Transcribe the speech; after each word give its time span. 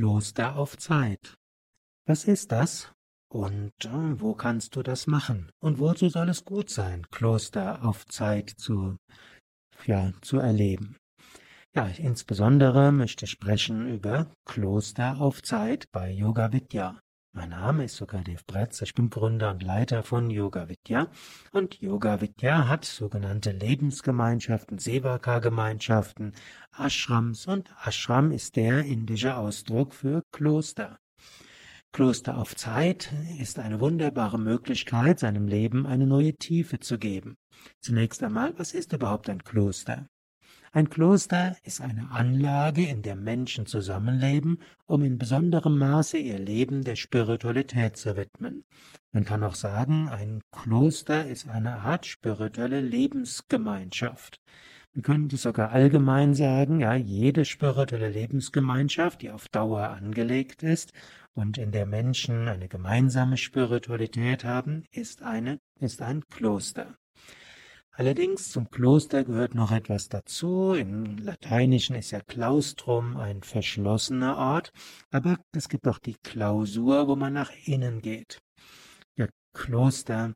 Kloster 0.00 0.56
auf 0.56 0.78
Zeit. 0.78 1.36
Was 2.06 2.24
ist 2.24 2.52
das? 2.52 2.90
Und 3.30 3.74
äh, 3.84 4.18
wo 4.18 4.32
kannst 4.32 4.74
du 4.74 4.82
das 4.82 5.06
machen? 5.06 5.52
Und 5.62 5.78
wozu 5.78 6.08
soll 6.08 6.30
es 6.30 6.46
gut 6.46 6.70
sein, 6.70 7.06
Kloster 7.10 7.84
auf 7.84 8.06
Zeit 8.06 8.48
zu, 8.48 8.96
ja, 9.84 10.14
zu 10.22 10.38
erleben? 10.38 10.96
Ja, 11.76 11.86
insbesondere 11.86 12.92
möchte 12.92 13.26
ich 13.26 13.30
sprechen 13.30 13.90
über 13.90 14.32
Kloster 14.46 15.20
auf 15.20 15.42
Zeit 15.42 15.84
bei 15.92 16.10
Yoga 16.10 16.50
Vidya. 16.50 16.98
Mein 17.32 17.50
Name 17.50 17.84
ist 17.84 17.94
Sukadev 17.94 18.44
Bretz, 18.44 18.82
ich 18.82 18.92
bin 18.92 19.08
Gründer 19.08 19.52
und 19.52 19.62
Leiter 19.62 20.02
von 20.02 20.30
Yoga 20.30 20.68
Vidya 20.68 21.06
und 21.52 21.80
Yoga 21.80 22.20
Vidya 22.20 22.66
hat 22.66 22.84
sogenannte 22.84 23.52
Lebensgemeinschaften, 23.52 24.78
Sevaka-Gemeinschaften, 24.78 26.32
Ashrams 26.76 27.46
und 27.46 27.72
Ashram 27.86 28.32
ist 28.32 28.56
der 28.56 28.84
indische 28.84 29.36
Ausdruck 29.36 29.94
für 29.94 30.24
Kloster. 30.32 30.98
Kloster 31.92 32.36
auf 32.36 32.56
Zeit 32.56 33.12
ist 33.38 33.60
eine 33.60 33.78
wunderbare 33.78 34.38
Möglichkeit, 34.38 35.20
seinem 35.20 35.46
Leben 35.46 35.86
eine 35.86 36.08
neue 36.08 36.34
Tiefe 36.34 36.80
zu 36.80 36.98
geben. 36.98 37.36
Zunächst 37.80 38.24
einmal, 38.24 38.58
was 38.58 38.74
ist 38.74 38.92
überhaupt 38.92 39.30
ein 39.30 39.44
Kloster? 39.44 40.08
Ein 40.72 40.88
Kloster 40.88 41.56
ist 41.64 41.80
eine 41.80 42.12
Anlage, 42.12 42.86
in 42.86 43.02
der 43.02 43.16
Menschen 43.16 43.66
zusammenleben, 43.66 44.60
um 44.86 45.02
in 45.02 45.18
besonderem 45.18 45.76
Maße 45.76 46.16
ihr 46.16 46.38
Leben 46.38 46.84
der 46.84 46.94
Spiritualität 46.94 47.96
zu 47.96 48.16
widmen. 48.16 48.62
Man 49.10 49.24
kann 49.24 49.42
auch 49.42 49.56
sagen, 49.56 50.08
ein 50.08 50.42
Kloster 50.52 51.26
ist 51.26 51.48
eine 51.48 51.80
Art 51.80 52.06
spirituelle 52.06 52.80
Lebensgemeinschaft. 52.80 54.40
Man 54.94 55.02
könnte 55.02 55.38
sogar 55.38 55.72
allgemein 55.72 56.34
sagen, 56.34 56.78
ja, 56.78 56.94
jede 56.94 57.44
spirituelle 57.44 58.10
Lebensgemeinschaft, 58.10 59.22
die 59.22 59.32
auf 59.32 59.48
Dauer 59.48 59.88
angelegt 59.88 60.62
ist 60.62 60.92
und 61.34 61.58
in 61.58 61.72
der 61.72 61.86
Menschen 61.86 62.46
eine 62.46 62.68
gemeinsame 62.68 63.38
Spiritualität 63.38 64.44
haben, 64.44 64.84
ist 64.92 65.22
eine, 65.22 65.58
ist 65.80 66.00
ein 66.00 66.22
Kloster. 66.28 66.96
Allerdings 68.00 68.50
zum 68.50 68.70
Kloster 68.70 69.24
gehört 69.24 69.54
noch 69.54 69.72
etwas 69.72 70.08
dazu. 70.08 70.72
Im 70.72 71.18
Lateinischen 71.18 71.94
ist 71.96 72.12
ja 72.12 72.20
Claustrum 72.20 73.18
ein 73.18 73.42
verschlossener 73.42 74.38
Ort, 74.38 74.72
aber 75.10 75.36
es 75.52 75.68
gibt 75.68 75.86
auch 75.86 75.98
die 75.98 76.14
Klausur, 76.14 77.08
wo 77.08 77.16
man 77.16 77.34
nach 77.34 77.52
innen 77.66 78.00
geht. 78.00 78.40
Ja, 79.16 79.26
Kloster 79.52 80.32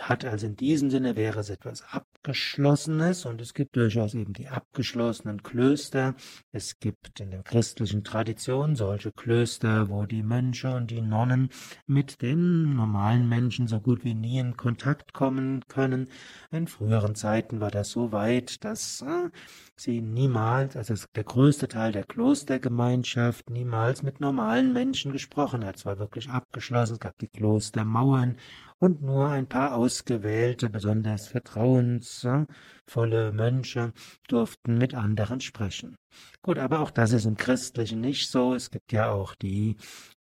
hat 0.00 0.24
also 0.24 0.46
in 0.46 0.56
diesem 0.56 0.90
Sinne 0.90 1.16
wäre 1.16 1.40
es 1.40 1.50
etwas 1.50 1.82
Abgeschlossenes 1.82 3.24
und 3.24 3.40
es 3.40 3.54
gibt 3.54 3.76
durchaus 3.76 4.14
eben 4.14 4.32
die 4.32 4.48
abgeschlossenen 4.48 5.42
Klöster. 5.42 6.14
Es 6.52 6.80
gibt 6.80 7.20
in 7.20 7.30
der 7.30 7.42
christlichen 7.42 8.02
Tradition 8.02 8.74
solche 8.74 9.12
Klöster, 9.12 9.88
wo 9.88 10.06
die 10.06 10.22
Mönche 10.22 10.74
und 10.74 10.90
die 10.90 11.00
Nonnen 11.00 11.50
mit 11.86 12.22
den 12.22 12.74
normalen 12.74 13.28
Menschen 13.28 13.68
so 13.68 13.80
gut 13.80 14.04
wie 14.04 14.14
nie 14.14 14.38
in 14.38 14.56
Kontakt 14.56 15.12
kommen 15.12 15.64
können. 15.68 16.08
In 16.50 16.66
früheren 16.66 17.14
Zeiten 17.14 17.60
war 17.60 17.70
das 17.70 17.90
so 17.90 18.12
weit, 18.12 18.64
dass 18.64 19.02
äh, 19.02 19.30
sie 19.76 20.00
niemals, 20.00 20.76
also 20.76 20.94
der 21.14 21.24
größte 21.24 21.68
Teil 21.68 21.92
der 21.92 22.04
Klostergemeinschaft 22.04 23.50
niemals 23.50 24.02
mit 24.02 24.20
normalen 24.20 24.72
Menschen 24.72 25.12
gesprochen 25.12 25.64
hat. 25.64 25.76
Es 25.76 25.86
war 25.86 25.98
wirklich 25.98 26.28
abgeschlossen, 26.28 26.94
es 26.94 27.00
gab 27.00 27.18
die 27.18 27.28
Klostermauern 27.28 28.36
und 28.80 29.02
nur 29.02 29.28
ein 29.28 29.46
paar 29.46 29.76
ausgewählte, 29.76 30.70
besonders 30.70 31.28
vertrauensvolle 31.28 33.32
Mönche 33.32 33.92
durften 34.26 34.78
mit 34.78 34.94
anderen 34.94 35.40
sprechen. 35.40 35.96
Gut, 36.42 36.58
aber 36.58 36.80
auch 36.80 36.90
das 36.90 37.12
ist 37.12 37.26
im 37.26 37.36
Christlichen 37.36 38.00
nicht 38.00 38.30
so. 38.30 38.54
Es 38.54 38.70
gibt 38.70 38.92
ja 38.92 39.10
auch 39.10 39.34
die 39.34 39.76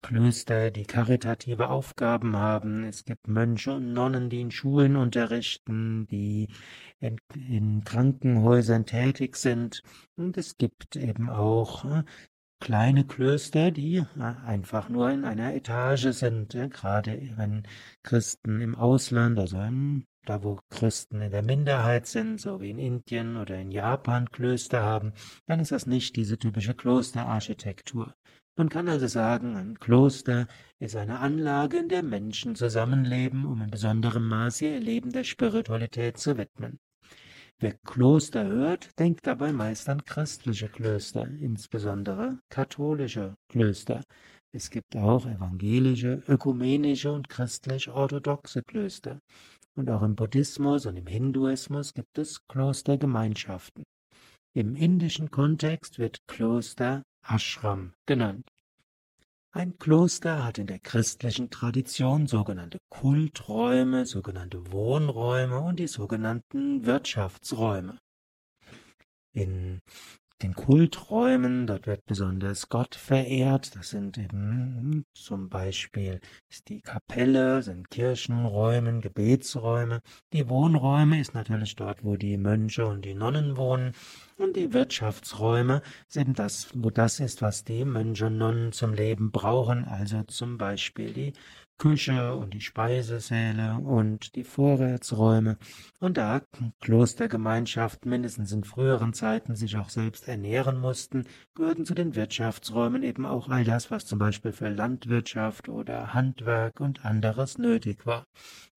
Klöster, 0.02 0.70
die 0.70 0.84
karitative 0.84 1.68
Aufgaben 1.68 2.36
haben. 2.36 2.84
Es 2.84 3.04
gibt 3.04 3.28
Mönche 3.28 3.74
und 3.74 3.92
Nonnen, 3.92 4.30
die 4.30 4.40
in 4.40 4.50
Schulen 4.50 4.96
unterrichten, 4.96 6.06
die 6.06 6.48
in, 6.98 7.18
in 7.34 7.84
Krankenhäusern 7.84 8.86
tätig 8.86 9.36
sind. 9.36 9.82
Und 10.16 10.38
es 10.38 10.56
gibt 10.56 10.96
eben 10.96 11.28
auch 11.28 11.84
kleine 12.60 13.04
Klöster, 13.04 13.70
die 13.70 14.04
einfach 14.18 14.88
nur 14.88 15.10
in 15.10 15.24
einer 15.24 15.54
Etage 15.54 16.12
sind, 16.12 16.56
gerade 16.70 17.32
wenn 17.36 17.64
Christen 18.02 18.60
im 18.60 18.74
Ausland, 18.74 19.38
also 19.38 19.58
in, 19.60 20.04
da 20.24 20.42
wo 20.42 20.58
Christen 20.70 21.20
in 21.20 21.30
der 21.30 21.42
Minderheit 21.42 22.06
sind, 22.06 22.40
so 22.40 22.60
wie 22.60 22.70
in 22.70 22.78
Indien 22.78 23.36
oder 23.36 23.56
in 23.56 23.70
Japan 23.70 24.30
Klöster 24.30 24.82
haben, 24.82 25.12
dann 25.46 25.60
ist 25.60 25.72
das 25.72 25.86
nicht 25.86 26.16
diese 26.16 26.38
typische 26.38 26.74
Klosterarchitektur. 26.74 28.14
Man 28.58 28.70
kann 28.70 28.88
also 28.88 29.06
sagen, 29.06 29.54
ein 29.54 29.78
Kloster 29.78 30.46
ist 30.78 30.96
eine 30.96 31.18
Anlage, 31.18 31.76
in 31.76 31.90
der 31.90 32.02
Menschen 32.02 32.56
zusammenleben, 32.56 33.44
um 33.44 33.60
in 33.60 33.70
besonderem 33.70 34.26
Maße 34.28 34.64
ihr 34.64 34.80
Leben 34.80 35.12
der 35.12 35.24
Spiritualität 35.24 36.16
zu 36.16 36.38
widmen. 36.38 36.80
Wer 37.58 37.72
Kloster 37.86 38.46
hört, 38.46 38.98
denkt 38.98 39.26
dabei 39.26 39.50
meist 39.50 39.88
an 39.88 40.04
christliche 40.04 40.68
Klöster, 40.68 41.26
insbesondere 41.26 42.38
katholische 42.50 43.34
Klöster. 43.48 44.02
Es 44.52 44.68
gibt 44.68 44.94
auch 44.94 45.24
evangelische, 45.24 46.22
ökumenische 46.28 47.12
und 47.12 47.30
christlich-orthodoxe 47.30 48.62
Klöster. 48.62 49.20
Und 49.74 49.88
auch 49.88 50.02
im 50.02 50.16
Buddhismus 50.16 50.84
und 50.84 50.98
im 50.98 51.06
Hinduismus 51.06 51.94
gibt 51.94 52.18
es 52.18 52.46
Klostergemeinschaften. 52.46 53.84
Im 54.54 54.74
indischen 54.76 55.30
Kontext 55.30 55.98
wird 55.98 56.26
Kloster 56.26 57.02
Ashram 57.26 57.94
genannt. 58.04 58.46
Ein 59.56 59.78
Kloster 59.78 60.44
hat 60.44 60.58
in 60.58 60.66
der 60.66 60.80
christlichen 60.80 61.48
Tradition 61.48 62.26
sogenannte 62.26 62.78
Kulträume, 62.90 64.04
sogenannte 64.04 64.70
Wohnräume 64.70 65.58
und 65.60 65.78
die 65.78 65.86
sogenannten 65.86 66.84
Wirtschaftsräume. 66.84 67.98
In 69.32 69.80
den 70.42 70.54
Kulträumen, 70.54 71.66
dort 71.66 71.86
wird 71.86 72.04
besonders 72.04 72.68
Gott 72.68 72.94
verehrt. 72.94 73.74
Das 73.74 73.90
sind 73.90 74.18
eben 74.18 75.06
zum 75.14 75.48
Beispiel 75.48 76.20
ist 76.50 76.68
die 76.68 76.82
Kapelle, 76.82 77.62
sind 77.62 77.90
Kirchenräume, 77.90 79.00
Gebetsräume. 79.00 80.02
Die 80.32 80.48
Wohnräume 80.48 81.20
ist 81.20 81.34
natürlich 81.34 81.74
dort, 81.76 82.04
wo 82.04 82.16
die 82.16 82.36
Mönche 82.36 82.86
und 82.86 83.04
die 83.04 83.14
Nonnen 83.14 83.56
wohnen. 83.56 83.92
Und 84.36 84.56
die 84.56 84.74
Wirtschaftsräume 84.74 85.80
sind 86.08 86.38
das, 86.38 86.68
wo 86.74 86.90
das 86.90 87.20
ist, 87.20 87.40
was 87.40 87.64
die 87.64 87.86
Mönche 87.86 88.26
und 88.26 88.36
Nonnen 88.36 88.72
zum 88.72 88.92
Leben 88.92 89.30
brauchen. 89.30 89.84
Also 89.84 90.22
zum 90.24 90.58
Beispiel 90.58 91.12
die 91.14 91.32
Küche 91.78 92.34
und 92.34 92.54
die 92.54 92.60
Speisesäle 92.60 93.74
und 93.74 94.34
die 94.34 94.44
Vorratsräume 94.44 95.58
und 96.00 96.16
da 96.16 96.40
Klostergemeinschaften 96.80 98.10
mindestens 98.10 98.52
in 98.52 98.64
früheren 98.64 99.12
Zeiten 99.12 99.54
sich 99.54 99.76
auch 99.76 99.90
selbst 99.90 100.26
ernähren 100.26 100.80
mussten, 100.80 101.26
gehörten 101.54 101.84
zu 101.84 101.94
den 101.94 102.14
Wirtschaftsräumen 102.14 103.02
eben 103.02 103.26
auch 103.26 103.48
all 103.48 103.64
das, 103.64 103.90
was 103.90 104.06
zum 104.06 104.18
Beispiel 104.18 104.52
für 104.52 104.68
Landwirtschaft 104.68 105.68
oder 105.68 106.14
Handwerk 106.14 106.80
und 106.80 107.04
anderes 107.04 107.58
nötig 107.58 108.06
war. 108.06 108.26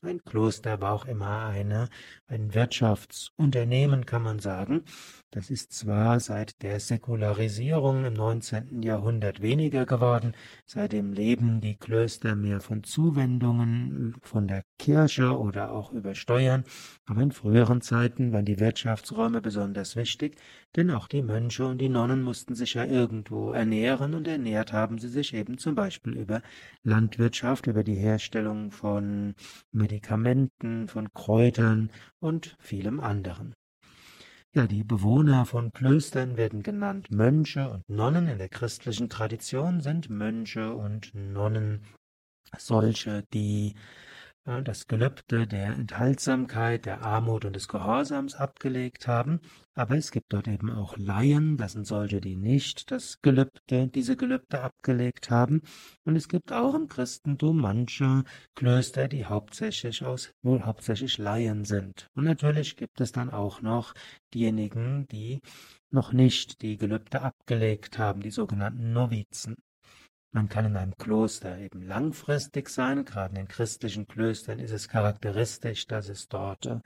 Ein 0.02 0.24
Kloster 0.24 0.80
war 0.80 0.94
auch 0.94 1.06
immer 1.06 1.48
eine, 1.48 1.90
ein 2.28 2.54
Wirtschaftsunternehmen, 2.54 4.06
kann 4.06 4.22
man 4.22 4.40
sagen. 4.40 4.84
Das 5.30 5.50
ist 5.50 5.74
zwar 5.74 6.22
seit 6.22 6.62
der 6.64 6.80
Säkularisierung 6.80 8.06
im 8.06 8.14
19. 8.14 8.82
Jahrhundert 8.82 9.42
weniger 9.42 9.86
geworden, 9.86 10.36
seitdem 10.66 11.12
leben 11.12 11.60
die 11.60 11.76
Klöster 11.76 12.36
mehr 12.36 12.62
von 12.62 12.84
Zuwendungen 12.90 14.16
von 14.22 14.48
der 14.48 14.64
Kirche 14.80 15.38
oder 15.38 15.72
auch 15.72 15.92
über 15.92 16.16
Steuern, 16.16 16.64
aber 17.06 17.22
in 17.22 17.32
früheren 17.32 17.82
Zeiten 17.82 18.32
waren 18.34 18.46
die 18.46 18.60
Wirtschaftsräume 18.60 19.42
besonders 19.42 19.96
wichtig, 19.96 20.38
denn 20.76 20.90
auch 20.90 21.08
die 21.08 21.22
Mönche 21.22 21.68
und 21.68 21.78
die 21.78 21.90
Nonnen 21.90 22.24
mussten 22.24 22.56
sich 22.56 22.74
ja 22.74 22.86
irgendwo 22.86 23.52
ernähren 23.52 24.16
und 24.16 24.28
ernährt 24.28 24.74
haben 24.74 24.98
sie 24.98 25.10
sich 25.10 25.34
eben 25.34 25.58
zum 25.58 25.76
Beispiel 25.76 26.18
über 26.18 26.42
Landwirtschaft, 26.84 27.68
über 27.68 27.84
die 27.84 27.96
Herstellung 27.96 28.72
von 28.72 29.36
Medikamenten, 29.72 30.88
von 30.88 31.14
Kräutern 31.14 31.92
und 32.20 32.56
vielem 32.60 33.00
anderen. 33.00 33.54
Ja, 34.56 34.66
die 34.66 34.84
Bewohner 34.84 35.46
von 35.46 35.72
Klöstern 35.74 36.36
werden 36.36 36.64
genannt 36.64 37.12
Mönche 37.12 37.70
und 37.70 37.88
Nonnen. 37.88 38.28
In 38.28 38.40
der 38.40 38.50
christlichen 38.50 39.08
Tradition 39.08 39.80
sind 39.80 40.10
Mönche 40.10 40.74
und 40.74 41.14
Nonnen 41.14 41.84
solche, 42.58 43.24
die 43.34 43.76
das 44.64 44.88
Gelübde 44.88 45.46
der 45.46 45.74
Enthaltsamkeit, 45.74 46.86
der 46.86 47.04
Armut 47.04 47.46
und 47.46 47.56
des 47.56 47.68
Gehorsams 47.68 48.34
abgelegt 48.34 49.08
haben, 49.08 49.42
aber 49.76 49.96
es 49.96 50.12
gibt 50.12 50.34
dort 50.34 50.48
eben 50.48 50.72
auch 50.72 50.98
Laien, 50.98 51.56
das 51.58 51.74
sind 51.74 51.86
solche, 51.86 52.20
die 52.20 52.36
nicht 52.36 52.90
das 52.90 53.22
Gelübde, 53.22 53.88
diese 53.88 54.18
Gelübde 54.18 54.62
abgelegt 54.62 55.30
haben, 55.30 55.62
und 56.04 56.16
es 56.16 56.28
gibt 56.28 56.52
auch 56.52 56.74
im 56.74 56.88
Christentum 56.88 57.58
manche 57.58 58.24
Klöster, 58.56 59.08
die 59.08 59.26
hauptsächlich 59.26 60.04
aus, 60.04 60.32
wohl 60.42 60.64
hauptsächlich 60.64 61.18
Laien 61.20 61.64
sind. 61.64 62.08
Und 62.16 62.24
natürlich 62.24 62.76
gibt 62.76 63.02
es 63.02 63.12
dann 63.12 63.30
auch 63.30 63.62
noch 63.62 63.94
diejenigen, 64.34 65.06
die 65.08 65.42
noch 65.92 66.12
nicht 66.12 66.62
die 66.62 66.78
Gelübde 66.78 67.22
abgelegt 67.22 68.00
haben, 68.00 68.22
die 68.22 68.32
sogenannten 68.32 68.94
Novizen. 68.94 69.58
Man 70.32 70.48
kann 70.48 70.66
in 70.66 70.78
einem 70.78 70.96
Kloster 70.96 71.58
eben 71.58 71.82
langfristig 71.82 72.70
sein. 72.70 73.04
Gerade 73.04 73.30
in 73.32 73.36
den 73.36 73.48
christlichen 73.48 74.08
Klöstern 74.08 74.60
ist 74.60 74.72
es 74.72 74.88
charakteristisch, 74.88 75.88
dass 75.88 76.08
es 76.08 76.28
dort 76.28 76.68
äh, 76.68 76.80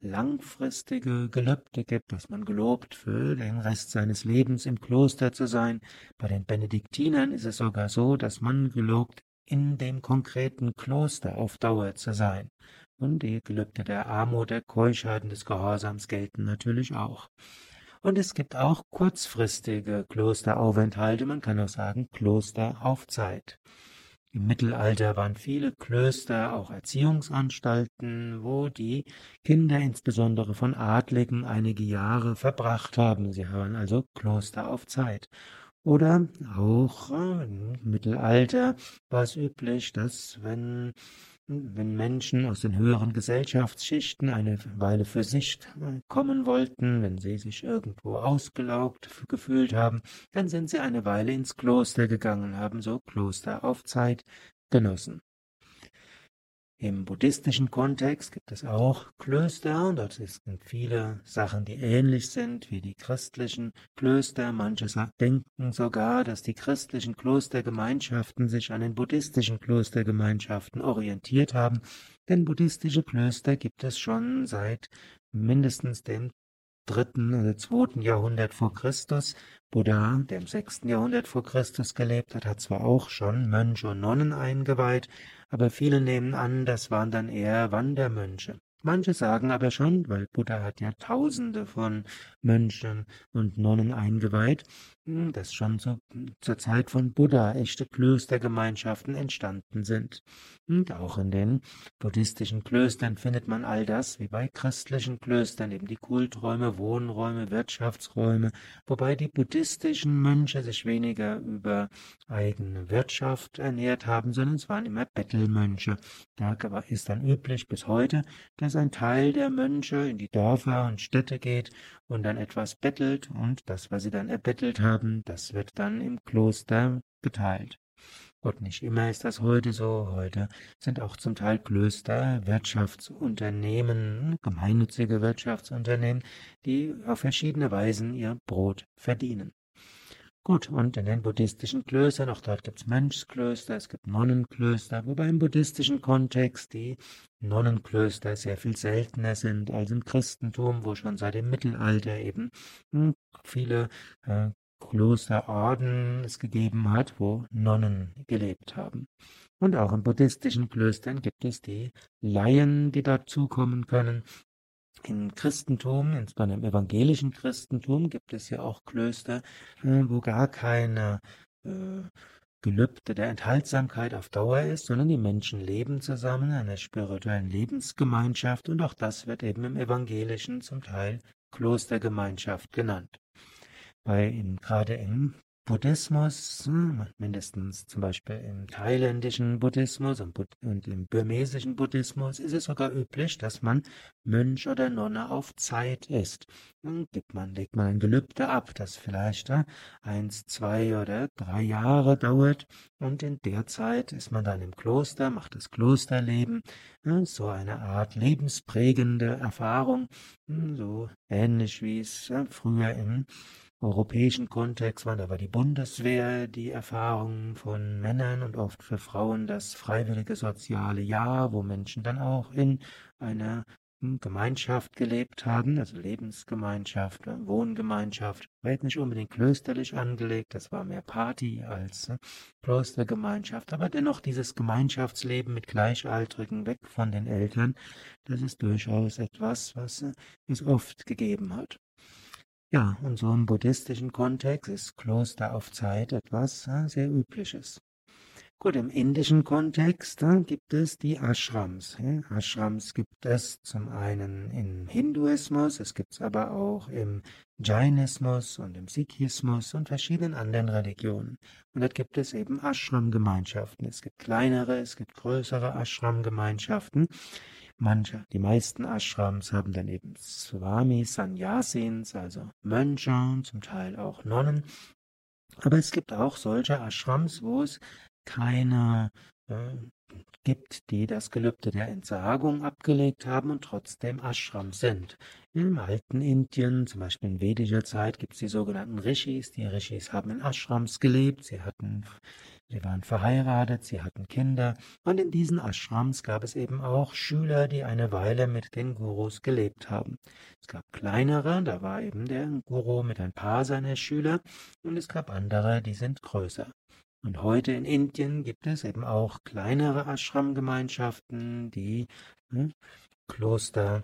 langfristige 0.00 1.30
Gelübde 1.30 1.84
gibt, 1.84 2.12
dass 2.12 2.28
man 2.28 2.44
gelobt 2.44 2.94
für 2.94 3.36
den 3.36 3.58
Rest 3.58 3.90
seines 3.90 4.24
Lebens 4.24 4.66
im 4.66 4.80
Kloster 4.80 5.32
zu 5.32 5.46
sein. 5.46 5.80
Bei 6.18 6.28
den 6.28 6.44
Benediktinern 6.44 7.32
ist 7.32 7.46
es 7.46 7.56
sogar 7.56 7.88
so, 7.88 8.18
dass 8.18 8.42
man 8.42 8.70
gelobt, 8.70 9.22
in 9.46 9.78
dem 9.78 10.02
konkreten 10.02 10.74
Kloster 10.74 11.38
auf 11.38 11.56
Dauer 11.56 11.94
zu 11.94 12.12
sein. 12.12 12.50
Und 12.98 13.22
die 13.22 13.40
Gelübde 13.42 13.82
der 13.82 14.08
Armut, 14.08 14.50
der 14.50 14.60
Keuschheit 14.60 15.22
und 15.22 15.30
des 15.32 15.46
Gehorsams 15.46 16.06
gelten 16.06 16.44
natürlich 16.44 16.94
auch. 16.94 17.30
Und 18.02 18.16
es 18.16 18.32
gibt 18.32 18.56
auch 18.56 18.84
kurzfristige 18.90 20.06
Klosteraufenthalte, 20.08 21.26
man 21.26 21.42
kann 21.42 21.60
auch 21.60 21.68
sagen 21.68 22.08
Kloster 22.12 22.78
auf 22.80 23.06
Zeit. 23.06 23.58
Im 24.32 24.46
Mittelalter 24.46 25.16
waren 25.16 25.34
viele 25.34 25.72
Klöster 25.72 26.54
auch 26.54 26.70
Erziehungsanstalten, 26.70 28.42
wo 28.42 28.68
die 28.68 29.04
Kinder 29.44 29.78
insbesondere 29.78 30.54
von 30.54 30.74
Adligen 30.74 31.44
einige 31.44 31.82
Jahre 31.82 32.36
verbracht 32.36 32.96
haben. 32.96 33.32
Sie 33.32 33.46
waren 33.52 33.76
also 33.76 34.04
Kloster 34.14 34.70
auf 34.70 34.86
Zeit. 34.86 35.28
Oder 35.82 36.28
auch 36.56 37.10
äh, 37.10 37.44
im 37.44 37.72
Mittelalter 37.82 38.76
war 39.08 39.24
es 39.24 39.36
üblich, 39.36 39.92
dass 39.92 40.38
wenn 40.42 40.92
wenn 41.50 41.96
Menschen 41.96 42.46
aus 42.46 42.60
den 42.60 42.78
höheren 42.78 43.12
Gesellschaftsschichten 43.12 44.28
eine 44.28 44.58
Weile 44.76 45.04
für 45.04 45.24
sich 45.24 45.58
kommen 46.06 46.46
wollten, 46.46 47.02
wenn 47.02 47.18
sie 47.18 47.38
sich 47.38 47.64
irgendwo 47.64 48.16
ausgelaugt 48.16 49.10
gefühlt 49.28 49.72
haben, 49.72 50.02
dann 50.30 50.48
sind 50.48 50.70
sie 50.70 50.78
eine 50.78 51.04
Weile 51.04 51.32
ins 51.32 51.56
Kloster 51.56 52.06
gegangen, 52.06 52.56
haben 52.56 52.82
so 52.82 53.00
Kloster 53.00 53.64
auf 53.64 53.82
Zeit 53.82 54.24
genossen. 54.70 55.22
Im 56.82 57.04
buddhistischen 57.04 57.70
Kontext 57.70 58.32
gibt 58.32 58.50
es 58.52 58.64
auch 58.64 59.12
Klöster 59.18 59.86
und 59.86 59.96
dort 59.96 60.14
sind 60.14 60.64
viele 60.64 61.20
Sachen, 61.24 61.66
die 61.66 61.74
ähnlich 61.74 62.30
sind 62.30 62.70
wie 62.70 62.80
die 62.80 62.94
christlichen 62.94 63.74
Klöster. 63.96 64.50
Manche 64.50 64.86
denken 65.20 65.72
sogar, 65.72 66.24
dass 66.24 66.40
die 66.40 66.54
christlichen 66.54 67.16
Klostergemeinschaften 67.16 68.48
sich 68.48 68.72
an 68.72 68.80
den 68.80 68.94
buddhistischen 68.94 69.60
Klostergemeinschaften 69.60 70.80
orientiert 70.80 71.52
haben, 71.52 71.82
denn 72.30 72.46
buddhistische 72.46 73.02
Klöster 73.02 73.58
gibt 73.58 73.84
es 73.84 73.98
schon 73.98 74.46
seit 74.46 74.88
mindestens 75.32 76.02
dem 76.02 76.30
dritten 76.86 77.34
oder 77.34 77.56
zweiten 77.56 78.02
Jahrhundert 78.02 78.54
vor 78.54 78.74
Christus. 78.74 79.34
Buddha, 79.70 80.20
der 80.24 80.38
im 80.38 80.46
sechsten 80.46 80.88
Jahrhundert 80.88 81.28
vor 81.28 81.44
Christus 81.44 81.94
gelebt 81.94 82.34
hat, 82.34 82.46
hat 82.46 82.60
zwar 82.60 82.82
auch 82.82 83.08
schon 83.08 83.48
Mönche 83.48 83.88
und 83.88 84.00
Nonnen 84.00 84.32
eingeweiht, 84.32 85.08
aber 85.48 85.70
viele 85.70 86.00
nehmen 86.00 86.34
an, 86.34 86.64
das 86.64 86.90
waren 86.90 87.10
dann 87.10 87.28
eher 87.28 87.70
Wandermönche. 87.70 88.58
Manche 88.82 89.12
sagen 89.12 89.50
aber 89.50 89.70
schon, 89.70 90.08
weil 90.08 90.26
Buddha 90.32 90.62
hat 90.62 90.80
ja 90.80 90.92
Tausende 90.92 91.66
von 91.66 92.04
Mönchen 92.40 93.04
und 93.32 93.58
Nonnen 93.58 93.92
eingeweiht, 93.92 94.64
dass 95.32 95.52
schon 95.52 95.78
so 95.78 95.98
zur 96.40 96.58
Zeit 96.58 96.90
von 96.90 97.12
Buddha 97.12 97.52
echte 97.52 97.86
Klöstergemeinschaften 97.86 99.14
entstanden 99.14 99.84
sind. 99.84 100.22
Und 100.68 100.92
auch 100.92 101.18
in 101.18 101.30
den 101.30 101.62
buddhistischen 101.98 102.62
Klöstern 102.62 103.16
findet 103.16 103.48
man 103.48 103.64
all 103.64 103.84
das, 103.84 104.20
wie 104.20 104.28
bei 104.28 104.48
christlichen 104.48 105.18
Klöstern, 105.18 105.72
eben 105.72 105.86
die 105.86 105.96
Kulträume, 105.96 106.78
Wohnräume, 106.78 107.50
Wirtschaftsräume, 107.50 108.52
wobei 108.86 109.16
die 109.16 109.28
buddhistischen 109.28 110.20
Mönche 110.20 110.62
sich 110.62 110.86
weniger 110.86 111.38
über 111.38 111.88
eigene 112.28 112.88
Wirtschaft 112.88 113.58
ernährt 113.58 114.06
haben, 114.06 114.32
sondern 114.32 114.56
es 114.56 114.68
waren 114.68 114.86
immer 114.86 115.06
Bettelmönche. 115.06 115.96
Da 116.36 116.56
ist 116.88 117.08
dann 117.08 117.26
üblich 117.26 117.66
bis 117.66 117.86
heute, 117.86 118.22
dass 118.56 118.76
ein 118.76 118.92
Teil 118.92 119.32
der 119.32 119.50
Mönche 119.50 120.08
in 120.08 120.18
die 120.18 120.28
Dörfer 120.28 120.86
und 120.86 121.00
Städte 121.00 121.38
geht 121.38 121.70
und 122.06 122.24
dann 122.24 122.36
etwas 122.36 122.74
bettelt 122.74 123.30
und 123.30 123.68
das, 123.70 123.90
was 123.90 124.02
sie 124.02 124.10
dann 124.10 124.28
erbettelt 124.28 124.80
haben, 124.80 124.99
das 125.24 125.54
wird 125.54 125.78
dann 125.78 126.00
im 126.00 126.22
Kloster 126.24 127.00
geteilt. 127.22 127.78
Gott, 128.42 128.62
nicht 128.62 128.82
immer 128.82 129.10
ist 129.10 129.24
das 129.24 129.40
heute 129.40 129.74
so. 129.74 130.12
Heute 130.12 130.48
sind 130.78 131.00
auch 131.00 131.18
zum 131.18 131.34
Teil 131.34 131.58
Klöster, 131.58 132.46
Wirtschaftsunternehmen, 132.46 134.36
gemeinnützige 134.40 135.20
Wirtschaftsunternehmen, 135.20 136.22
die 136.64 136.94
auf 137.06 137.20
verschiedene 137.20 137.70
Weisen 137.70 138.14
ihr 138.14 138.38
Brot 138.46 138.86
verdienen. 138.96 139.52
Gut, 140.42 140.70
und 140.70 140.96
in 140.96 141.04
den 141.04 141.20
buddhistischen 141.20 141.84
Klöstern, 141.84 142.30
auch 142.30 142.40
dort 142.40 142.64
gibt 142.64 142.80
es 142.80 142.86
Mönchsklöster, 142.86 143.76
es 143.76 143.90
gibt 143.90 144.06
Nonnenklöster, 144.06 145.04
wobei 145.04 145.28
im 145.28 145.38
buddhistischen 145.38 146.00
Kontext 146.00 146.72
die 146.72 146.96
Nonnenklöster 147.40 148.34
sehr 148.36 148.56
viel 148.56 148.74
seltener 148.74 149.34
sind 149.34 149.70
als 149.70 149.90
im 149.90 150.02
Christentum, 150.02 150.86
wo 150.86 150.94
schon 150.94 151.18
seit 151.18 151.34
dem 151.34 151.50
Mittelalter 151.50 152.16
eben 152.16 152.50
hm, 152.90 153.14
viele 153.44 153.90
äh, 154.24 154.48
Klosterorden 154.80 156.24
es 156.24 156.38
gegeben 156.38 156.90
hat, 156.90 157.20
wo 157.20 157.44
Nonnen 157.50 158.12
gelebt 158.26 158.76
haben. 158.76 159.06
Und 159.60 159.76
auch 159.76 159.92
in 159.92 160.02
buddhistischen 160.02 160.68
Klöstern 160.68 161.20
gibt 161.20 161.44
es 161.44 161.60
die 161.60 161.92
Laien, 162.20 162.92
die 162.92 163.02
dazukommen 163.02 163.86
können, 163.86 164.24
im 165.04 165.34
Christentum, 165.34 166.12
insbesondere 166.14 166.58
im 166.58 166.64
evangelischen 166.64 167.30
Christentum, 167.30 168.10
gibt 168.10 168.32
es 168.32 168.50
ja 168.50 168.60
auch 168.60 168.84
Klöster, 168.84 169.42
äh, 169.82 170.02
wo 170.06 170.20
gar 170.20 170.48
keine 170.48 171.20
äh, 171.64 172.02
Gelübde 172.62 173.14
der 173.14 173.28
Enthaltsamkeit 173.30 174.12
auf 174.12 174.28
Dauer 174.28 174.60
ist, 174.60 174.86
sondern 174.86 175.08
die 175.08 175.16
Menschen 175.16 175.60
leben 175.60 176.02
zusammen 176.02 176.50
in 176.50 176.56
einer 176.56 176.76
spirituellen 176.76 177.48
Lebensgemeinschaft 177.48 178.68
und 178.68 178.82
auch 178.82 178.92
das 178.92 179.26
wird 179.26 179.42
eben 179.42 179.64
im 179.64 179.76
evangelischen 179.78 180.60
zum 180.60 180.82
Teil 180.82 181.20
Klostergemeinschaft 181.52 182.70
genannt. 182.72 183.18
Bei 184.04 184.26
in, 184.26 184.56
gerade 184.56 184.94
im 184.94 185.34
Buddhismus, 185.66 186.66
hm, 186.66 187.06
mindestens 187.18 187.86
zum 187.86 188.00
Beispiel 188.00 188.36
im 188.36 188.66
thailändischen 188.66 189.60
Buddhismus 189.60 190.20
und, 190.20 190.36
im 190.62 191.06
burmesischen 191.06 191.76
Buddhismus 191.76 192.40
ist 192.40 192.54
es 192.54 192.64
sogar 192.64 192.90
üblich, 192.90 193.38
dass 193.38 193.62
man 193.62 193.82
Mönch 194.24 194.66
oder 194.66 194.90
Nonne 194.90 195.30
auf 195.30 195.54
Zeit 195.54 196.06
ist. 196.06 196.46
Dann 196.82 197.06
gibt 197.12 197.34
man, 197.34 197.54
legt 197.54 197.76
man 197.76 197.86
ein 197.86 198.00
Gelübde 198.00 198.48
ab, 198.48 198.74
das 198.74 198.96
vielleicht 198.96 199.48
ja, 199.50 199.64
eins, 200.02 200.44
zwei 200.46 201.00
oder 201.00 201.28
drei 201.36 201.62
Jahre 201.62 202.16
dauert 202.16 202.66
und 202.98 203.22
in 203.22 203.38
der 203.44 203.66
Zeit 203.66 204.12
ist 204.12 204.32
man 204.32 204.42
dann 204.42 204.62
im 204.62 204.74
Kloster, 204.74 205.30
macht 205.30 205.54
das 205.54 205.70
Klosterleben, 205.70 206.62
ja, 207.04 207.24
so 207.24 207.46
eine 207.46 207.78
Art 207.80 208.16
lebensprägende 208.16 209.36
Erfahrung, 209.36 210.08
hm, 210.48 210.76
so 210.76 211.10
ähnlich 211.28 211.80
wie 211.82 212.00
es 212.00 212.26
ja, 212.28 212.44
früher 212.50 212.94
im 212.94 213.26
europäischen 213.82 214.48
Kontext 214.48 215.06
waren, 215.06 215.28
war 215.28 215.38
die 215.38 215.48
Bundeswehr 215.48 216.46
die 216.48 216.70
Erfahrung 216.70 217.54
von 217.56 218.00
Männern 218.00 218.42
und 218.42 218.56
oft 218.56 218.82
für 218.82 218.98
Frauen 218.98 219.46
das 219.46 219.74
freiwillige 219.74 220.36
soziale 220.36 221.00
Jahr, 221.00 221.52
wo 221.52 221.62
Menschen 221.62 222.02
dann 222.02 222.18
auch 222.18 222.52
in 222.52 222.80
einer 223.18 223.64
Gemeinschaft 224.02 224.96
gelebt 224.96 225.44
haben, 225.44 225.78
also 225.78 225.98
Lebensgemeinschaft, 225.98 227.26
Wohngemeinschaft, 227.26 228.48
war 228.62 228.72
nicht 228.82 228.96
unbedingt 228.96 229.30
klösterlich 229.30 229.94
angelegt, 229.94 230.54
das 230.54 230.72
war 230.72 230.84
mehr 230.84 231.02
Party 231.02 231.62
als 231.62 232.08
ne, 232.08 232.18
Klostergemeinschaft, 232.62 233.74
aber 233.74 233.90
dennoch 233.90 234.20
dieses 234.20 234.54
Gemeinschaftsleben 234.54 235.52
mit 235.52 235.66
Gleichaltrigen 235.66 236.64
weg 236.64 236.78
von 236.84 237.12
den 237.12 237.26
Eltern, 237.26 237.74
das 238.24 238.40
ist 238.40 238.62
durchaus 238.62 239.18
etwas, 239.18 239.76
was 239.76 240.00
äh, 240.00 240.12
es 240.46 240.64
oft 240.64 241.04
gegeben 241.04 241.54
hat. 241.54 241.78
Ja, 242.72 242.96
und 243.02 243.18
so 243.18 243.32
im 243.32 243.46
buddhistischen 243.46 244.12
Kontext 244.12 244.70
ist 244.70 244.96
Kloster 244.96 245.56
auf 245.56 245.72
Zeit 245.72 246.12
etwas 246.12 246.68
äh, 246.68 246.86
sehr 246.86 247.10
Übliches. 247.10 247.80
Gut, 248.60 248.76
im 248.76 248.90
indischen 248.90 249.42
Kontext 249.42 250.22
äh, 250.22 250.42
gibt 250.42 250.72
es 250.72 250.96
die 250.96 251.16
Ashrams. 251.16 251.98
Ashrams 252.30 252.94
gibt 252.94 253.26
es 253.26 253.60
zum 253.62 253.88
einen 253.88 254.52
im 254.52 254.86
Hinduismus, 254.86 255.80
es 255.80 255.94
gibt 255.94 256.12
es 256.12 256.20
aber 256.20 256.52
auch 256.52 256.88
im 256.88 257.22
Jainismus 257.58 258.60
und 258.60 258.76
im 258.76 258.86
Sikhismus 258.86 259.74
und 259.74 259.88
verschiedenen 259.88 260.34
anderen 260.34 260.68
Religionen. 260.68 261.38
Und 261.74 261.80
dort 261.80 261.96
gibt 261.96 262.18
es 262.18 262.34
eben 262.34 262.60
Ashram-Gemeinschaften. 262.60 263.88
Es 263.88 264.00
gibt 264.00 264.20
kleinere, 264.20 264.78
es 264.78 264.94
gibt 264.94 265.14
größere 265.14 265.74
Ashram-Gemeinschaften. 265.74 267.08
Manche, 267.82 268.26
die 268.32 268.38
meisten 268.38 268.84
Ashrams 268.84 269.54
haben 269.54 269.72
dann 269.72 269.88
eben 269.88 270.14
Swami 270.16 271.06
Sanyasins, 271.06 272.14
also 272.14 272.50
Mönche, 272.62 273.40
zum 273.42 273.62
Teil 273.62 273.96
auch 273.96 274.22
Nonnen. 274.26 274.64
Aber 275.56 275.78
es 275.78 275.90
gibt 275.90 276.12
auch 276.12 276.36
solche 276.36 276.74
Ashrams, 276.74 277.42
wo 277.42 277.62
es 277.62 277.80
keine 278.26 279.10
äh, 279.48 279.76
gibt, 280.44 280.90
die 280.90 281.06
das 281.06 281.30
Gelübde 281.30 281.70
der 281.70 281.88
Entsagung 281.88 282.66
abgelegt 282.66 283.24
haben 283.24 283.50
und 283.50 283.64
trotzdem 283.64 284.20
Ashram 284.20 284.74
sind. 284.74 285.16
Im 285.54 285.78
alten 285.78 286.20
Indien, 286.20 286.86
zum 286.86 287.00
Beispiel 287.00 287.30
in 287.30 287.40
vedischer 287.40 287.84
Zeit, 287.84 288.18
gibt 288.18 288.34
es 288.34 288.40
die 288.40 288.48
sogenannten 288.48 288.98
Rishis. 288.98 289.52
Die 289.52 289.64
Rishis 289.64 290.12
haben 290.12 290.30
in 290.30 290.42
Ashrams 290.42 291.00
gelebt. 291.00 291.44
Sie 291.44 291.62
hatten 291.62 292.04
Sie 292.72 292.84
waren 292.84 293.02
verheiratet, 293.02 293.84
sie 293.84 294.00
hatten 294.00 294.28
Kinder, 294.28 294.74
und 295.02 295.18
in 295.18 295.32
diesen 295.32 295.58
Ashrams 295.58 296.22
gab 296.22 296.44
es 296.44 296.54
eben 296.54 296.80
auch 296.80 297.14
Schüler, 297.14 297.66
die 297.66 297.82
eine 297.82 298.12
Weile 298.12 298.46
mit 298.46 298.76
den 298.76 298.94
Gurus 298.94 299.42
gelebt 299.42 299.90
haben. 299.90 300.18
Es 300.60 300.68
gab 300.68 300.84
kleinere, 300.92 301.64
da 301.64 301.82
war 301.82 302.00
eben 302.00 302.26
der 302.26 302.46
Guru 302.66 303.02
mit 303.02 303.18
ein 303.18 303.32
paar 303.32 303.64
seiner 303.64 303.96
Schüler, 303.96 304.40
und 304.84 304.96
es 304.96 305.08
gab 305.08 305.30
andere, 305.30 305.82
die 305.82 305.94
sind 305.94 306.22
größer. 306.22 306.70
Und 307.22 307.42
heute 307.42 307.72
in 307.72 307.84
Indien 307.84 308.42
gibt 308.44 308.66
es 308.66 308.84
eben 308.84 309.04
auch 309.04 309.44
kleinere 309.44 310.06
Ashram-Gemeinschaften, 310.06 311.70
die 311.70 312.06
hm, 312.50 312.72
Kloster 313.28 314.02